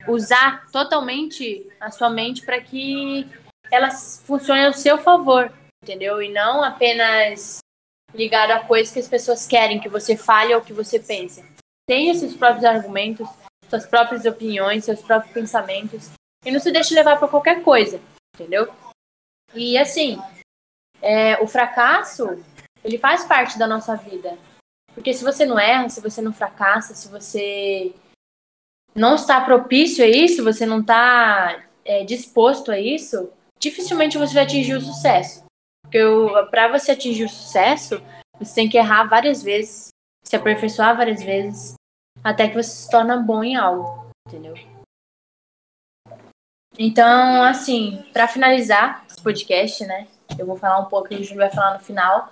usar 0.07 0.69
totalmente 0.71 1.67
a 1.79 1.91
sua 1.91 2.09
mente 2.09 2.45
para 2.45 2.59
que 2.61 3.27
ela 3.71 3.89
funcione 3.91 4.65
ao 4.65 4.73
seu 4.73 4.97
favor, 4.97 5.51
entendeu? 5.81 6.21
E 6.21 6.31
não 6.31 6.63
apenas 6.63 7.62
ligado 8.13 8.51
a 8.51 8.59
coisas 8.59 8.93
que 8.93 8.99
as 8.99 9.07
pessoas 9.07 9.47
querem 9.47 9.79
que 9.79 9.89
você 9.89 10.15
fale 10.15 10.53
ou 10.53 10.61
que 10.61 10.73
você 10.73 10.99
pense. 10.99 11.43
Tenha 11.87 12.13
seus 12.13 12.35
próprios 12.35 12.65
argumentos, 12.65 13.27
suas 13.69 13.85
próprias 13.85 14.25
opiniões, 14.25 14.85
seus 14.85 15.01
próprios 15.01 15.33
pensamentos 15.33 16.11
e 16.45 16.51
não 16.51 16.59
se 16.59 16.71
deixe 16.71 16.93
levar 16.93 17.19
por 17.19 17.29
qualquer 17.29 17.63
coisa, 17.63 17.99
entendeu? 18.35 18.71
E 19.53 19.77
assim, 19.77 20.19
é, 21.01 21.41
o 21.41 21.47
fracasso 21.47 22.43
ele 22.83 22.97
faz 22.97 23.23
parte 23.23 23.57
da 23.57 23.67
nossa 23.67 23.95
vida. 23.95 24.37
Porque 24.93 25.13
se 25.13 25.23
você 25.23 25.45
não 25.45 25.57
erra, 25.57 25.89
se 25.89 26.01
você 26.01 26.21
não 26.21 26.33
fracassa, 26.33 26.93
se 26.93 27.07
você 27.07 27.93
não 28.93 29.15
está 29.15 29.41
propício 29.41 30.03
a 30.03 30.07
isso, 30.07 30.43
você 30.43 30.65
não 30.65 30.81
está 30.81 31.63
é, 31.83 32.03
disposto 32.03 32.71
a 32.71 32.79
isso, 32.79 33.31
dificilmente 33.59 34.17
você 34.17 34.33
vai 34.33 34.43
atingir 34.43 34.75
o 34.75 34.81
sucesso. 34.81 35.42
Porque 35.93 36.49
para 36.49 36.69
você 36.69 36.93
atingir 36.93 37.25
o 37.25 37.29
sucesso, 37.29 38.01
você 38.39 38.55
tem 38.55 38.67
que 38.67 38.79
errar 38.79 39.03
várias 39.03 39.43
vezes, 39.43 39.89
se 40.23 40.35
aperfeiçoar 40.35 40.97
várias 40.97 41.21
vezes, 41.21 41.75
até 42.23 42.49
que 42.49 42.55
você 42.55 42.69
se 42.69 42.89
torna 42.89 43.17
bom 43.17 43.43
em 43.43 43.55
algo, 43.55 44.09
entendeu? 44.27 44.55
Então, 46.79 47.43
assim, 47.43 48.03
para 48.11 48.27
finalizar 48.27 49.05
esse 49.07 49.21
podcast, 49.21 49.85
né? 49.85 50.07
Eu 50.39 50.47
vou 50.47 50.57
falar 50.57 50.79
um 50.79 50.85
pouco 50.85 51.13
e 51.13 51.17
o 51.17 51.23
Júlio 51.23 51.41
vai 51.41 51.51
falar 51.51 51.75
no 51.75 51.85
final. 51.85 52.31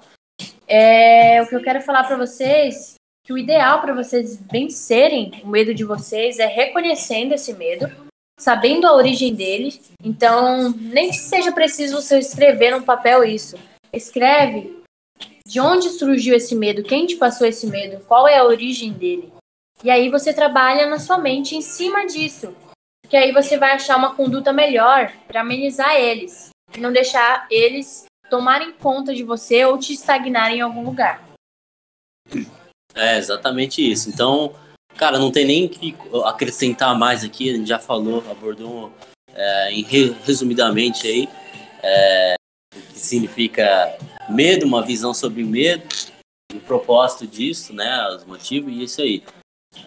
É, 0.67 1.39
o 1.43 1.47
que 1.47 1.55
eu 1.55 1.61
quero 1.61 1.81
falar 1.81 2.05
para 2.05 2.17
vocês 2.17 2.95
que 3.23 3.31
o 3.31 3.37
ideal 3.37 3.79
para 3.79 3.93
vocês 3.93 4.41
vencerem 4.51 5.39
o 5.43 5.47
medo 5.47 5.71
de 5.71 5.83
vocês 5.83 6.39
é 6.39 6.47
reconhecendo 6.47 7.33
esse 7.33 7.53
medo, 7.53 7.85
sabendo 8.41 8.87
a 8.87 8.93
origem 8.95 9.35
dele. 9.35 9.79
Então, 10.03 10.71
nem 10.71 11.11
que 11.11 11.17
seja 11.17 11.51
preciso 11.51 12.01
você 12.01 12.17
escrever 12.17 12.71
num 12.71 12.81
papel 12.81 13.23
isso. 13.23 13.55
Escreve 13.93 14.81
de 15.45 15.59
onde 15.59 15.89
surgiu 15.89 16.35
esse 16.35 16.55
medo, 16.55 16.83
quem 16.83 17.05
te 17.05 17.17
passou 17.17 17.45
esse 17.45 17.67
medo, 17.67 18.03
qual 18.05 18.27
é 18.27 18.37
a 18.37 18.43
origem 18.43 18.91
dele. 18.91 19.31
E 19.83 19.91
aí 19.91 20.09
você 20.09 20.33
trabalha 20.33 20.87
na 20.87 20.97
sua 20.97 21.19
mente 21.19 21.55
em 21.55 21.61
cima 21.61 22.05
disso. 22.07 22.55
Que 23.07 23.15
aí 23.15 23.31
você 23.31 23.57
vai 23.57 23.73
achar 23.73 23.97
uma 23.97 24.15
conduta 24.15 24.51
melhor 24.51 25.13
para 25.27 25.41
amenizar 25.41 25.95
eles. 25.95 26.49
E 26.75 26.79
não 26.79 26.91
deixar 26.91 27.45
eles 27.51 28.05
tomarem 28.29 28.71
conta 28.71 29.13
de 29.13 29.23
você 29.23 29.65
ou 29.65 29.77
te 29.77 29.93
estagnarem 29.93 30.59
em 30.59 30.61
algum 30.61 30.83
lugar. 30.83 31.23
É 32.95 33.17
exatamente 33.17 33.81
isso. 33.81 34.09
Então, 34.09 34.55
cara, 34.97 35.17
não 35.19 35.31
tem 35.31 35.45
nem 35.45 35.67
que 35.67 35.95
acrescentar 36.25 36.97
mais 36.97 37.23
aqui. 37.23 37.49
A 37.49 37.53
gente 37.55 37.67
já 37.67 37.79
falou, 37.79 38.23
abordou 38.29 38.91
é, 39.33 39.71
em 39.71 39.83
re- 39.83 40.15
resumidamente 40.25 41.07
aí 41.07 41.29
é, 41.83 42.35
o 42.75 42.79
que 42.93 42.99
significa 42.99 43.97
medo, 44.29 44.65
uma 44.65 44.81
visão 44.85 45.13
sobre 45.13 45.43
medo, 45.43 45.83
o 46.53 46.59
propósito 46.59 47.25
disso, 47.25 47.73
né, 47.73 48.07
os 48.15 48.25
motivos 48.25 48.71
e 48.71 48.83
isso 48.83 49.01
aí. 49.01 49.23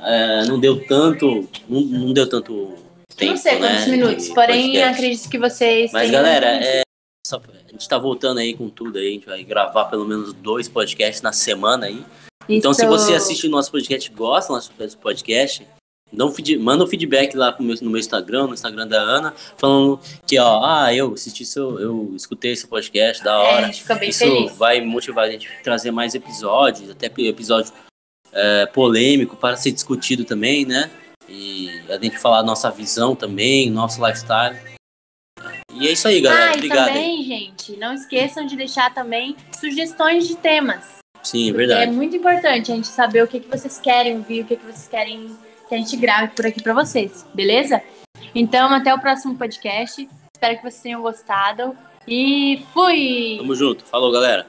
É, 0.01 0.45
não 0.47 0.59
deu 0.59 0.87
tanto, 0.87 1.49
não, 1.69 1.81
não 1.81 2.13
deu 2.13 2.29
tanto 2.29 2.75
tempo, 3.17 3.33
não 3.33 3.37
sei 3.37 3.59
quantos 3.59 3.87
né, 3.87 3.89
minutos, 3.89 4.29
porém 4.31 4.73
podcast. 4.73 4.95
acredito 4.95 5.31
que 5.31 5.39
vocês 5.39 5.93
Mas 5.93 6.11
galera, 6.11 6.47
é, 6.65 6.83
só- 7.27 7.37
a 7.37 7.71
gente 7.71 7.89
tá 7.89 7.99
voltando 7.99 8.39
aí 8.39 8.55
com 8.55 8.69
tudo 8.71 8.99
aí, 8.99 9.09
a 9.09 9.11
gente 9.11 9.27
vai 9.27 9.45
gravar 9.45 9.85
pelo 9.87 10.07
menos 10.07 10.33
dois 10.33 10.69
podcasts 10.69 11.21
na 11.23 11.33
semana 11.33 11.87
aí. 11.87 12.05
Então, 12.49 12.73
se 12.75 12.85
você 12.87 13.15
assiste 13.15 13.47
o 13.47 13.51
nosso 13.51 13.71
podcast, 13.71 14.11
gosta 14.11 14.53
do 14.53 14.55
nosso 14.83 14.99
podcast, 14.99 15.67
dá 16.13 16.25
um 16.27 16.31
feed- 16.31 16.59
manda 16.59 16.85
um 16.85 16.87
feedback 16.87 17.35
lá 17.37 17.57
meu- 17.59 17.77
no 17.83 17.91
meu 17.91 17.99
Instagram, 17.99 18.47
no 18.47 18.55
Instagram 18.55 18.87
da 18.87 19.01
Ana, 19.01 19.35
falando 19.57 19.99
que, 20.27 20.39
ó, 20.39 20.63
ah, 20.65 20.95
eu 20.95 21.13
assisti 21.15 21.45
seu, 21.45 21.79
eu 21.81 22.13
escutei 22.15 22.53
esse 22.53 22.67
podcast, 22.67 23.23
da 23.25 23.33
É, 23.33 23.35
a 23.35 23.39
hora. 23.57 23.67
gente 23.67 23.83
fica 23.83 23.95
bem 23.95 24.11
Isso 24.11 24.19
feliz. 24.21 24.57
vai 24.57 24.81
motivar 24.81 25.25
a 25.25 25.31
gente 25.31 25.49
a 25.49 25.63
trazer 25.63 25.91
mais 25.91 26.15
episódios, 26.15 26.91
até 26.91 27.07
episódio 27.07 27.73
é, 28.33 28.67
polêmico 28.67 29.37
para 29.37 29.57
ser 29.57 29.71
discutido 29.73 30.25
também, 30.25 30.65
né? 30.65 30.91
E 31.29 31.69
a 31.89 31.97
gente 31.99 32.19
falar 32.19 32.41
a 32.41 32.43
nossa 32.43 32.71
visão 32.71 33.15
também, 33.17 33.71
nosso 33.71 34.05
lifestyle. 34.05 34.57
E 35.73 35.89
é 35.89 35.93
isso 35.93 36.07
aí, 36.07 36.21
galera. 36.21 36.51
ah, 36.51 36.53
e 36.53 36.57
Obrigado. 36.57 36.89
aí. 36.89 36.95
também, 36.95 37.25
gente, 37.25 37.77
não 37.77 37.95
esqueçam 37.95 38.45
de 38.47 38.57
deixar 38.57 38.93
também 38.93 39.37
sugestões 39.59 40.27
de 40.29 40.37
temas. 40.37 40.99
Sim, 41.25 41.49
é 41.49 41.53
porque 41.53 41.65
É 41.65 41.67
verdade. 41.67 41.93
muito 41.93 42.17
importante 42.17 42.71
a 42.71 42.75
gente 42.75 42.87
saber 42.87 43.23
o 43.25 43.27
que, 43.27 43.41
que 43.41 43.49
vocês 43.49 43.79
querem 43.81 44.17
ouvir, 44.17 44.43
o 44.43 44.45
que, 44.45 44.57
que 44.57 44.65
vocês 44.65 44.87
querem 44.87 45.37
que 45.69 45.75
a 45.75 45.79
gente 45.79 45.97
grave 45.97 46.29
por 46.37 46.47
aqui 46.47 46.63
pra 46.63 46.75
vocês, 46.75 47.27
beleza? 47.35 47.83
Então, 48.35 48.73
até 48.73 48.95
o 48.95 49.01
próximo 49.01 49.37
podcast. 49.37 50.09
Espero 50.35 50.57
que 50.57 50.63
vocês 50.63 50.83
tenham 50.83 51.01
gostado. 51.01 51.77
E 52.07 52.63
fui! 52.75 53.37
Tamo 53.39 53.55
junto. 53.55 53.85
Falou, 53.87 54.13
galera. 54.13 54.47